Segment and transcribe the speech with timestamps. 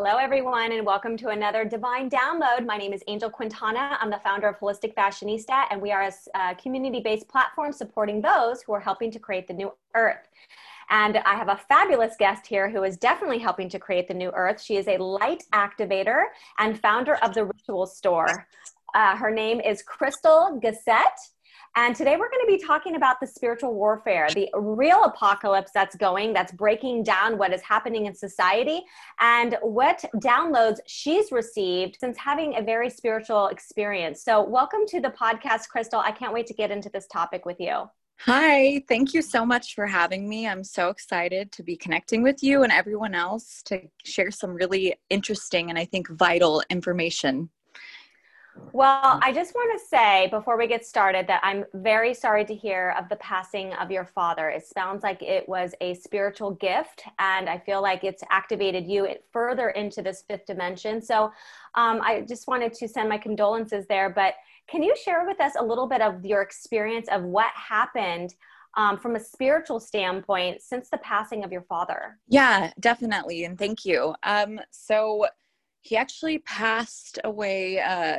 [0.00, 2.64] Hello, everyone, and welcome to another Divine Download.
[2.64, 3.98] My name is Angel Quintana.
[4.00, 8.62] I'm the founder of Holistic Fashionista, and we are a community based platform supporting those
[8.62, 10.28] who are helping to create the new earth.
[10.88, 14.30] And I have a fabulous guest here who is definitely helping to create the new
[14.30, 14.62] earth.
[14.62, 16.26] She is a light activator
[16.60, 18.46] and founder of the Ritual Store.
[18.94, 21.18] Uh, her name is Crystal Gassett.
[21.80, 25.94] And today we're going to be talking about the spiritual warfare, the real apocalypse that's
[25.94, 28.82] going, that's breaking down what is happening in society,
[29.20, 34.24] and what downloads she's received since having a very spiritual experience.
[34.24, 36.00] So, welcome to the podcast, Crystal.
[36.00, 37.88] I can't wait to get into this topic with you.
[38.22, 40.48] Hi, thank you so much for having me.
[40.48, 44.96] I'm so excited to be connecting with you and everyone else to share some really
[45.10, 47.50] interesting and I think vital information.
[48.72, 52.54] Well, I just want to say before we get started that I'm very sorry to
[52.54, 54.50] hear of the passing of your father.
[54.50, 59.08] It sounds like it was a spiritual gift, and I feel like it's activated you
[59.32, 61.00] further into this fifth dimension.
[61.00, 61.32] So
[61.74, 64.10] um, I just wanted to send my condolences there.
[64.10, 64.34] But
[64.68, 68.34] can you share with us a little bit of your experience of what happened
[68.76, 72.18] um, from a spiritual standpoint since the passing of your father?
[72.28, 73.44] Yeah, definitely.
[73.44, 74.14] And thank you.
[74.22, 75.26] Um, so
[75.80, 78.18] he actually passed away uh,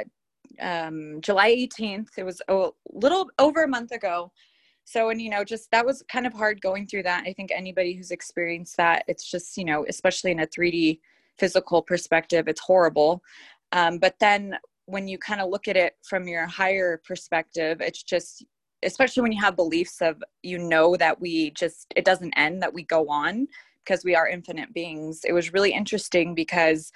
[0.62, 2.10] um, July 18th.
[2.18, 4.32] It was a little over a month ago.
[4.86, 7.24] So, and you know, just that was kind of hard going through that.
[7.28, 11.00] I think anybody who's experienced that, it's just, you know, especially in a 3D
[11.38, 13.22] physical perspective, it's horrible.
[13.72, 18.02] Um, but then when you kind of look at it from your higher perspective, it's
[18.02, 18.44] just,
[18.84, 22.74] especially when you have beliefs of, you know, that we just, it doesn't end, that
[22.74, 23.48] we go on
[23.86, 25.22] because we are infinite beings.
[25.24, 26.92] It was really interesting because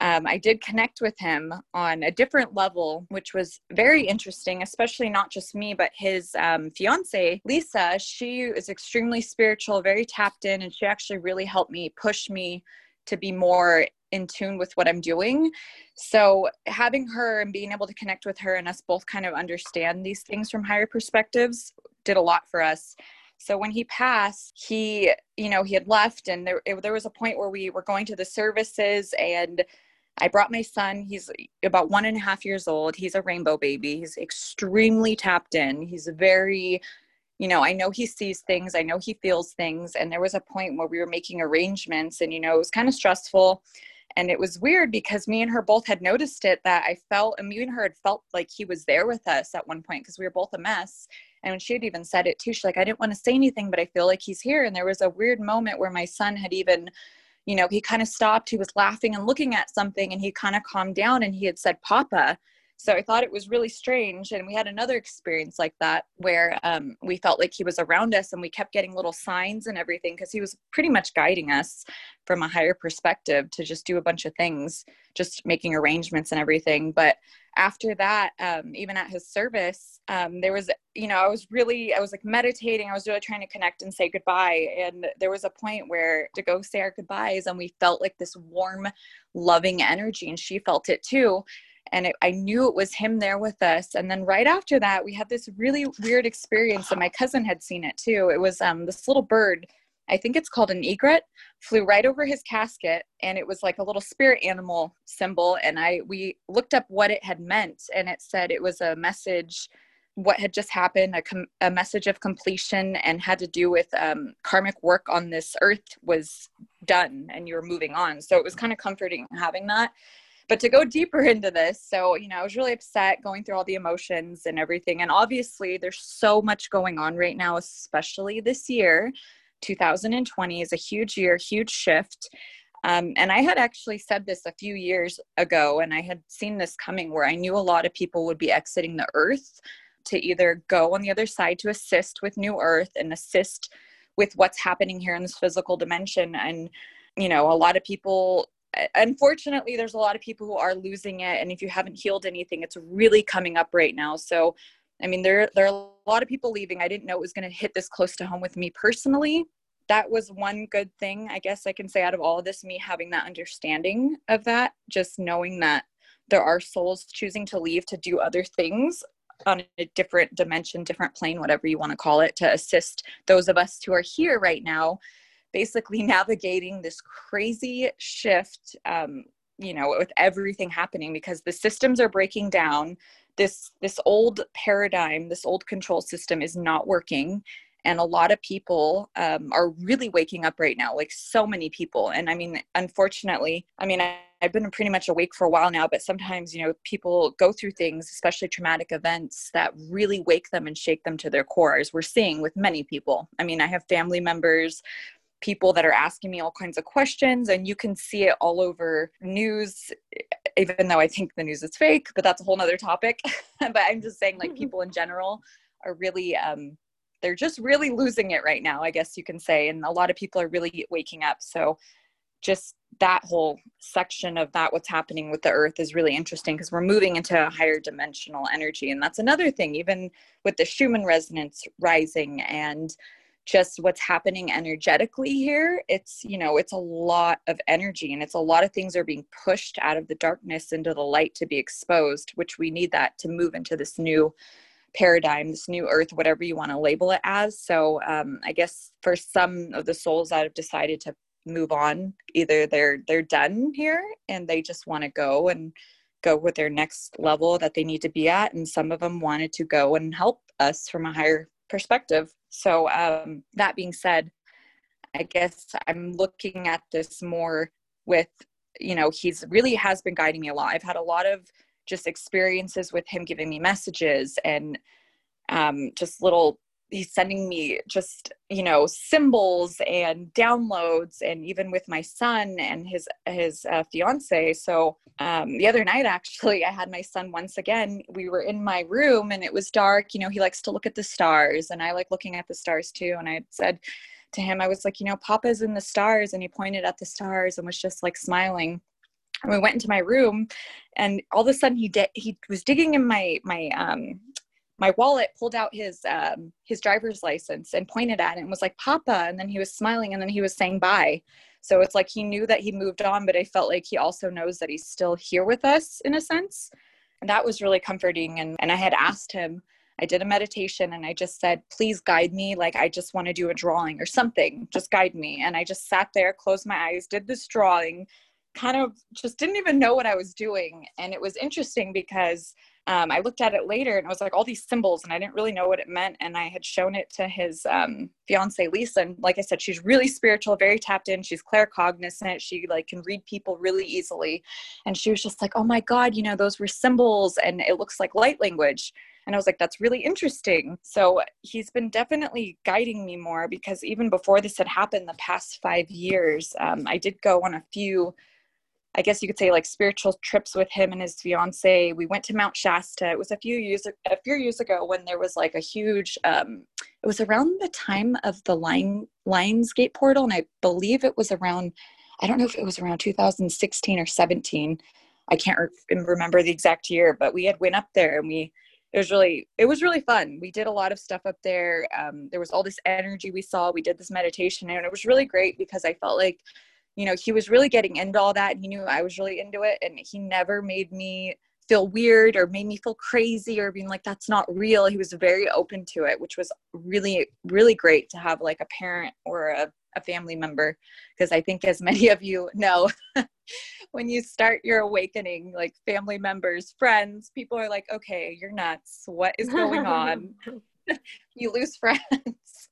[0.00, 5.08] um, I did connect with him on a different level, which was very interesting, especially
[5.08, 7.98] not just me, but his um, fiance, Lisa.
[7.98, 12.62] She is extremely spiritual, very tapped in, and she actually really helped me push me
[13.06, 15.50] to be more in tune with what I'm doing.
[15.94, 19.32] So, having her and being able to connect with her and us both kind of
[19.32, 21.72] understand these things from higher perspectives
[22.04, 22.96] did a lot for us.
[23.38, 27.06] So when he passed, he, you know, he had left, and there it, there was
[27.06, 29.62] a point where we were going to the services, and
[30.18, 31.02] I brought my son.
[31.02, 31.30] He's
[31.64, 32.96] about one and a half years old.
[32.96, 33.98] He's a rainbow baby.
[33.98, 35.82] He's extremely tapped in.
[35.82, 36.80] He's very
[37.38, 39.94] you know, I know he sees things, I know he feels things.
[39.94, 42.70] And there was a point where we were making arrangements, and, you know, it was
[42.70, 43.62] kind of stressful.
[44.16, 47.34] And it was weird because me and her both had noticed it that I felt,
[47.38, 50.04] and me and her had felt like he was there with us at one point
[50.04, 51.06] because we were both a mess.
[51.42, 52.54] And she had even said it too.
[52.54, 54.64] She's like, I didn't want to say anything, but I feel like he's here.
[54.64, 56.88] And there was a weird moment where my son had even,
[57.46, 58.50] you know, he kind of stopped.
[58.50, 61.46] He was laughing and looking at something, and he kind of calmed down and he
[61.46, 62.38] had said, Papa.
[62.78, 64.32] So I thought it was really strange.
[64.32, 68.14] And we had another experience like that where um, we felt like he was around
[68.14, 71.50] us and we kept getting little signs and everything because he was pretty much guiding
[71.50, 71.84] us
[72.26, 76.40] from a higher perspective to just do a bunch of things, just making arrangements and
[76.40, 76.92] everything.
[76.92, 77.16] But
[77.56, 81.94] after that, um, even at his service, um, there was, you know, I was really,
[81.94, 82.90] I was like meditating.
[82.90, 84.68] I was really trying to connect and say goodbye.
[84.78, 88.18] And there was a point where to go say our goodbyes, and we felt like
[88.18, 88.86] this warm,
[89.32, 91.42] loving energy, and she felt it too
[91.92, 93.94] and it, I knew it was him there with us.
[93.94, 97.62] And then right after that, we had this really weird experience, and my cousin had
[97.62, 98.30] seen it too.
[98.32, 99.66] It was um, this little bird,
[100.08, 101.24] I think it's called an egret,
[101.60, 105.58] flew right over his casket, and it was like a little spirit animal symbol.
[105.62, 108.96] And I we looked up what it had meant, and it said it was a
[108.96, 109.68] message.
[110.14, 113.88] What had just happened, a, com- a message of completion, and had to do with
[113.98, 116.48] um, karmic work on this earth was
[116.86, 118.22] done, and you were moving on.
[118.22, 119.92] So it was kind of comforting having that
[120.48, 123.56] but to go deeper into this, so, you know, I was really upset going through
[123.56, 125.02] all the emotions and everything.
[125.02, 129.12] And obviously, there's so much going on right now, especially this year.
[129.62, 132.28] 2020 is a huge year, huge shift.
[132.84, 136.58] Um, and I had actually said this a few years ago, and I had seen
[136.58, 139.60] this coming where I knew a lot of people would be exiting the earth
[140.06, 143.72] to either go on the other side to assist with New Earth and assist
[144.16, 146.36] with what's happening here in this physical dimension.
[146.36, 146.70] And,
[147.16, 148.48] you know, a lot of people
[148.94, 152.26] unfortunately there's a lot of people who are losing it and if you haven't healed
[152.26, 154.16] anything it's really coming up right now.
[154.16, 154.54] So
[155.02, 156.80] i mean there there are a lot of people leaving.
[156.80, 159.44] I didn't know it was going to hit this close to home with me personally.
[159.88, 162.64] That was one good thing i guess i can say out of all of this
[162.64, 165.84] me having that understanding of that just knowing that
[166.28, 169.02] there are souls choosing to leave to do other things
[169.44, 173.48] on a different dimension different plane whatever you want to call it to assist those
[173.48, 174.98] of us who are here right now
[175.56, 179.24] basically navigating this crazy shift um,
[179.58, 182.96] you know with everything happening because the systems are breaking down.
[183.36, 187.42] This this old paradigm this old control system is not working.
[187.84, 191.68] And a lot of people um, are really waking up right now like so many
[191.70, 192.10] people.
[192.10, 195.70] And i mean unfortunately i mean I, i've been pretty much awake for a while
[195.70, 200.50] now but sometimes you know people go through things especially traumatic events that really wake
[200.50, 203.28] them and shake them to their core as we're seeing with many people.
[203.38, 204.82] I mean i have family members
[205.40, 208.60] people that are asking me all kinds of questions and you can see it all
[208.60, 209.92] over news
[210.56, 213.20] even though i think the news is fake but that's a whole nother topic
[213.60, 215.40] but i'm just saying like people in general
[215.84, 216.76] are really um,
[217.22, 219.68] they're just really losing it right now, I guess you can say.
[219.68, 221.38] And a lot of people are really waking up.
[221.40, 221.78] So
[222.42, 226.70] just that whole section of that what's happening with the earth is really interesting because
[226.70, 230.10] we're moving into a higher dimensional energy and that's another thing even
[230.44, 232.96] with the schumann resonance rising and
[233.46, 238.34] just what's happening energetically here it's you know it's a lot of energy and it's
[238.34, 241.46] a lot of things are being pushed out of the darkness into the light to
[241.46, 244.34] be exposed which we need that to move into this new
[244.96, 247.58] paradigm, this new earth, whatever you want to label it as.
[247.60, 251.14] So um, I guess for some of the souls that have decided to
[251.44, 255.72] move on, either they're they're done here and they just want to go and
[256.22, 259.20] go with their next level that they need to be at, and some of them
[259.20, 262.32] wanted to go and help us from a higher perspective.
[262.48, 264.30] So um, that being said,
[265.14, 267.70] I guess I'm looking at this more
[268.06, 268.28] with
[268.78, 270.72] you know he's really has been guiding me a lot.
[270.72, 271.50] I've had a lot of
[271.86, 274.78] just experiences with him giving me messages and
[275.48, 276.58] um, just little
[276.90, 282.86] he's sending me just you know symbols and downloads and even with my son and
[282.86, 284.52] his his uh, fiance.
[284.54, 288.02] So um, the other night actually i had my son once again.
[288.08, 290.14] We were in my room and it was dark.
[290.14, 292.54] You know he likes to look at the stars and i like looking at the
[292.54, 293.16] stars too.
[293.18, 293.78] And i said
[294.32, 296.32] to him i was like you know papa's in the stars.
[296.32, 298.80] And he pointed at the stars and was just like smiling.
[299.42, 300.48] And we went into my room
[300.96, 304.20] and all of a sudden he did he was digging in my my um
[304.78, 308.62] my wallet pulled out his um his driver's license and pointed at it and was
[308.62, 311.20] like papa and then he was smiling and then he was saying bye
[311.60, 314.30] so it's like he knew that he moved on but i felt like he also
[314.30, 316.70] knows that he's still here with us in a sense
[317.20, 319.62] and that was really comforting and and i had asked him
[319.98, 322.54] I did a meditation and I just said, please guide me.
[322.54, 324.68] Like, I just want to do a drawing or something.
[324.70, 325.42] Just guide me.
[325.42, 328.06] And I just sat there, closed my eyes, did this drawing,
[328.54, 330.86] kind of just didn't even know what I was doing.
[330.98, 332.54] And it was interesting because
[332.88, 335.18] um, I looked at it later and I was like all these symbols and I
[335.18, 336.16] didn't really know what it meant.
[336.20, 339.00] And I had shown it to his um, fiance, Lisa.
[339.00, 341.22] And like I said, she's really spiritual, very tapped in.
[341.22, 342.40] She's claircognizant.
[342.40, 344.44] She like can read people really easily.
[344.86, 347.78] And she was just like, oh my God, you know, those were symbols and it
[347.78, 348.92] looks like light language.
[349.26, 350.78] And I was like, that's really interesting.
[350.82, 355.58] So he's been definitely guiding me more because even before this had happened, the past
[355.60, 358.14] five years, um, I did go on a few
[358.96, 361.92] I guess you could say like spiritual trips with him and his fiance.
[361.92, 363.10] We went to Mount Shasta.
[363.10, 366.16] It was a few years a few years ago when there was like a huge.
[366.24, 371.16] Um, it was around the time of the Lion Lionsgate portal, and I believe it
[371.16, 371.72] was around.
[372.22, 374.78] I don't know if it was around 2016 or 17.
[375.28, 378.52] I can't re- remember the exact year, but we had went up there and we.
[378.92, 380.38] It was really it was really fun.
[380.40, 381.86] We did a lot of stuff up there.
[381.98, 383.70] Um, there was all this energy we saw.
[383.70, 386.40] We did this meditation, and it was really great because I felt like
[386.96, 389.40] you know he was really getting into all that and he knew i was really
[389.40, 391.36] into it and he never made me
[391.68, 394.86] feel weird or made me feel crazy or being like that's not real.
[394.86, 398.66] He was very open to it which was really really great to have like a
[398.66, 400.76] parent or a, a family member
[401.16, 402.88] because i think as many of you know
[403.92, 409.04] when you start your awakening like family members friends people are like okay you're nuts.
[409.06, 410.34] What is going on?
[411.34, 412.70] You lose friends.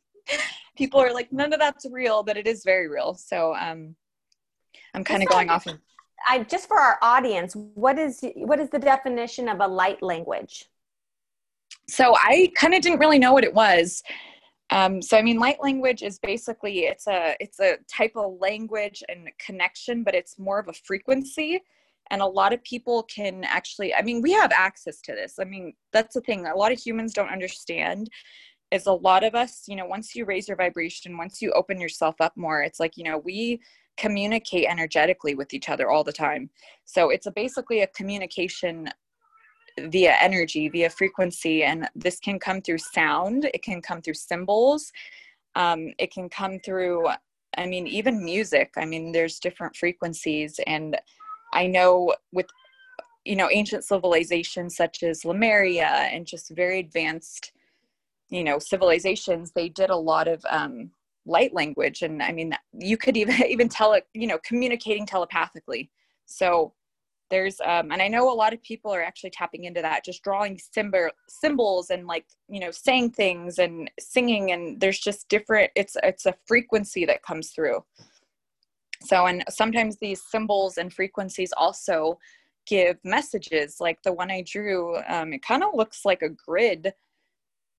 [0.76, 3.14] People are like none of that's real but it is very real.
[3.14, 3.96] So um
[4.94, 5.78] I'm kind of going off of.
[6.26, 10.66] I just for our audience, what is what is the definition of a light language?
[11.88, 14.02] So I kind of didn't really know what it was.
[14.70, 19.02] Um, so I mean, light language is basically it's a it's a type of language
[19.08, 21.62] and connection, but it's more of a frequency.
[22.10, 25.38] And a lot of people can actually, I mean, we have access to this.
[25.40, 26.46] I mean, that's the thing.
[26.46, 28.10] A lot of humans don't understand
[28.70, 31.80] is a lot of us, you know, once you raise your vibration, once you open
[31.80, 33.60] yourself up more, it's like, you know, we
[33.96, 36.50] communicate energetically with each other all the time.
[36.84, 38.88] So it's a, basically a communication
[39.78, 44.92] via energy, via frequency, and this can come through sound, it can come through symbols,
[45.56, 47.08] um, it can come through,
[47.56, 48.72] I mean, even music.
[48.76, 50.96] I mean, there's different frequencies, and
[51.52, 52.46] I know with
[53.24, 57.52] you know ancient civilizations such as Lemuria and just very advanced
[58.28, 60.90] you know civilizations they did a lot of um,
[61.26, 62.02] light language.
[62.02, 65.90] And i mean you could even even tell it you know communicating telepathically.
[66.26, 66.72] So
[67.30, 70.22] there's um and i know a lot of people are actually tapping into that just
[70.22, 74.52] drawing symbol symbols and like you know saying things and singing.
[74.52, 77.84] And there's just different it's it's a frequency that comes through.
[79.02, 82.18] So and sometimes these symbols and frequencies also
[82.66, 83.80] give messages.
[83.80, 86.92] Like the one i drew um, it kind of looks like a grid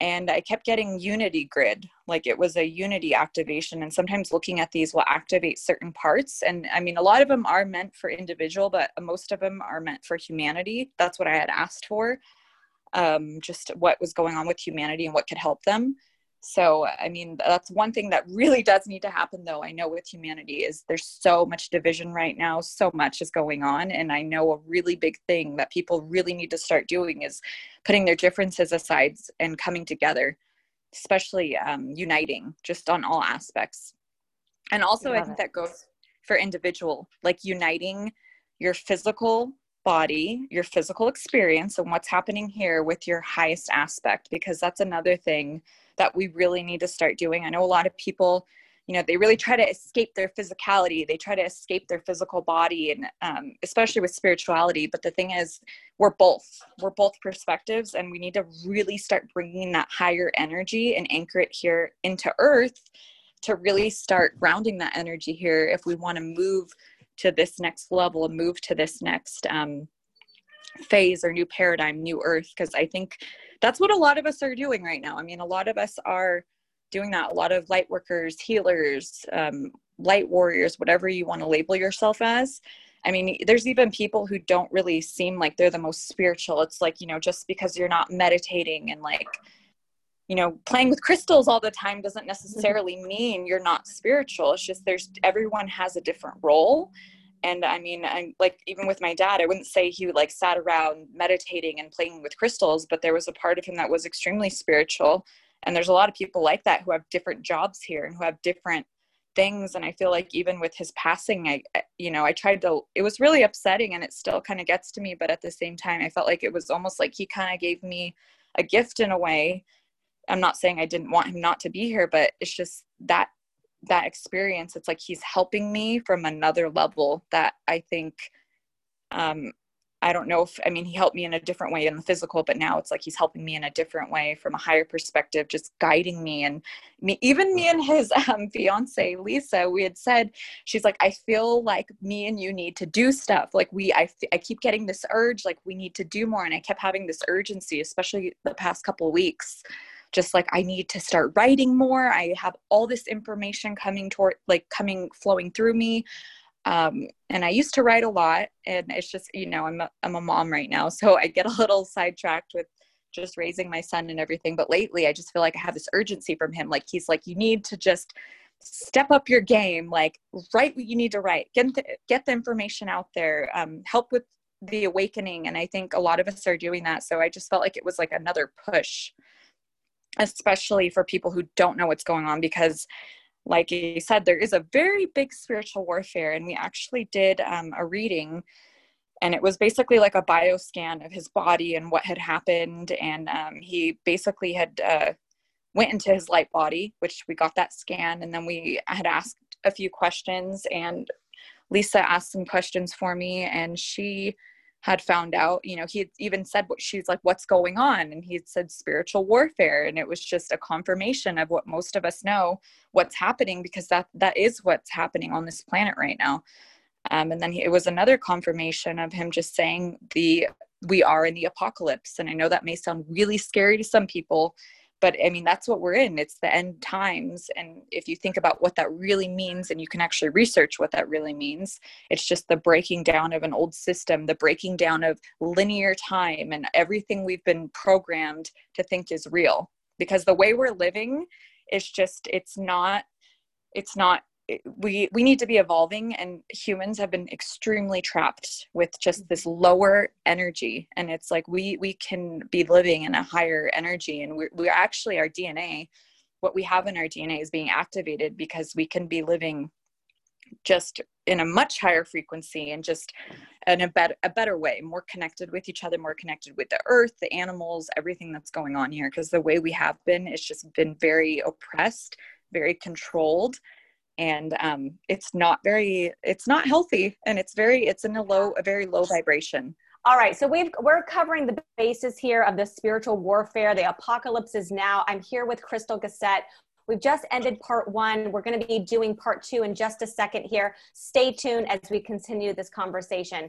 [0.01, 3.81] and I kept getting unity grid, like it was a unity activation.
[3.83, 6.43] And sometimes looking at these will activate certain parts.
[6.43, 9.61] And I mean, a lot of them are meant for individual, but most of them
[9.61, 10.91] are meant for humanity.
[10.97, 12.19] That's what I had asked for,
[12.93, 15.95] um, just what was going on with humanity and what could help them
[16.47, 19.87] so i mean that's one thing that really does need to happen though i know
[19.89, 24.11] with humanity is there's so much division right now so much is going on and
[24.11, 27.41] i know a really big thing that people really need to start doing is
[27.83, 30.37] putting their differences aside and coming together
[30.93, 33.95] especially um, uniting just on all aspects
[34.71, 35.37] and also i think it.
[35.37, 35.87] that goes
[36.21, 38.13] for individual like uniting
[38.59, 39.51] your physical
[39.83, 45.15] body, your physical experience, and what's happening here with your highest aspect, because that's another
[45.15, 45.61] thing
[45.97, 47.45] that we really need to start doing.
[47.45, 48.47] I know a lot of people,
[48.87, 52.41] you know, they really try to escape their physicality, they try to escape their physical
[52.41, 54.87] body, and um, especially with spirituality.
[54.87, 55.59] But the thing is,
[55.97, 56.45] we're both,
[56.81, 61.39] we're both perspectives, and we need to really start bringing that higher energy and anchor
[61.39, 62.79] it here into earth
[63.41, 66.67] to really start grounding that energy here if we want to move
[67.17, 69.87] to this next level and move to this next um,
[70.89, 72.51] phase or new paradigm, new earth.
[72.55, 73.17] Because I think
[73.61, 75.17] that's what a lot of us are doing right now.
[75.17, 76.45] I mean, a lot of us are
[76.91, 77.31] doing that.
[77.31, 82.21] A lot of light workers, healers, um, light warriors, whatever you want to label yourself
[82.21, 82.61] as.
[83.05, 86.61] I mean, there's even people who don't really seem like they're the most spiritual.
[86.61, 89.27] It's like, you know, just because you're not meditating and like,
[90.27, 92.27] you know, playing with crystals all the time doesn't mm-hmm.
[92.27, 94.53] necessarily mean you're not spiritual.
[94.53, 96.91] It's just there's everyone has a different role
[97.43, 100.57] and i mean i'm like even with my dad i wouldn't say he like sat
[100.57, 104.05] around meditating and playing with crystals but there was a part of him that was
[104.05, 105.25] extremely spiritual.
[105.63, 108.23] And there's a lot of people like that who have different jobs here and who
[108.23, 108.85] have different
[109.35, 109.75] things.
[109.75, 111.61] And i feel like even with his passing i
[111.97, 114.91] you know i tried to it was really upsetting and it still kind of gets
[114.93, 117.25] to me but at the same time i felt like it was almost like he
[117.25, 118.15] kind of gave me
[118.57, 119.65] a gift in a way.
[120.29, 123.27] I'm not saying i didn't want him not to be here but it's just that
[123.87, 128.31] that experience it's like he's helping me from another level that i think
[129.11, 129.51] um
[130.01, 132.01] i don't know if i mean he helped me in a different way in the
[132.01, 134.85] physical but now it's like he's helping me in a different way from a higher
[134.85, 136.61] perspective just guiding me and
[137.01, 140.29] me even me and his um, fiance lisa we had said
[140.65, 143.49] she's like i feel like me and you need to do stuff.
[143.53, 146.45] Like we I, I keep getting this urge like we need to do more.
[146.45, 149.63] And i kept having this urgency especially the past couple weeks
[150.11, 152.11] just like I need to start writing more.
[152.11, 156.05] I have all this information coming toward like coming flowing through me.
[156.65, 159.89] Um, and I used to write a lot and it's just, you know, I'm a,
[160.01, 160.89] I'm a mom right now.
[160.89, 162.65] So I get a little sidetracked with
[163.13, 164.55] just raising my son and everything.
[164.55, 166.69] But lately I just feel like I have this urgency from him.
[166.69, 168.13] Like he's like, you need to just
[168.61, 170.19] step up your game, like
[170.53, 174.11] write what you need to write, get the, get the information out there, um, help
[174.11, 174.23] with
[174.61, 175.47] the awakening.
[175.47, 177.03] And I think a lot of us are doing that.
[177.03, 179.11] So I just felt like it was like another push
[180.17, 182.87] especially for people who don't know what's going on because
[183.45, 186.33] like you said there is a very big spiritual warfare.
[186.33, 188.43] And we actually did um, a reading
[189.21, 192.91] and it was basically like a bioscan of his body and what had happened.
[192.91, 195.13] And um, he basically had uh,
[195.73, 198.23] went into his light body which we got that scan.
[198.23, 201.07] And then we had asked a few questions and
[201.71, 204.35] lisa asked some questions for me and she
[204.85, 208.11] had found out you know he had even said what she's like what's going on?
[208.11, 209.85] And he had said spiritual warfare.
[209.85, 212.59] And it was just a confirmation of what most of us know
[212.91, 216.43] what's happening because that that is what's happening on this planet right now.
[217.09, 220.49] Um, and then he, it was another confirmation of him just saying the
[220.87, 222.19] we are in the apocalypse.
[222.19, 224.53] And i know that may sound really scary to some people
[225.05, 226.17] but i mean that's what we're in.
[226.17, 227.47] It's the end times.
[227.55, 230.89] And if you think about what that really means and you can actually research what
[230.93, 235.03] that really means it's just the breaking down of an old system the breaking down
[235.03, 239.69] of linear time and everything we've been programmed to think is real.
[239.99, 241.27] Because the way we're living
[241.71, 243.03] is just it's not
[243.73, 248.67] it's not Eh, we we need to be evolving and humans have been extremely trapped
[248.73, 249.61] with just this mm-hmm.
[249.61, 254.35] lower energy and it's like we we can be living in a higher energy and
[254.35, 255.87] we're, we're actually our dna
[256.41, 259.69] what we have in our dna is being activated because we can be living
[260.63, 263.11] just in a much higher frequency and just
[263.65, 266.79] in a better a better way more connected with each other more connected with the
[266.85, 270.45] earth the animals everything that's going on here because the way we have been it's
[270.45, 272.15] just been very oppressed
[272.53, 273.59] very controlled
[274.17, 278.51] and um, it's not very it's not healthy and it's very it's in a low
[278.57, 279.75] a very low vibration
[280.07, 283.73] all right, so we've we're covering the basis here of the spiritual warfare.
[283.73, 285.03] The apocalypse is now.
[285.07, 286.43] I'm here with Crystal Gassett.
[286.87, 288.31] We've just ended part one.
[288.31, 290.75] We're going to be doing part two in just a second here.
[290.93, 293.43] Stay tuned as we continue this conversation.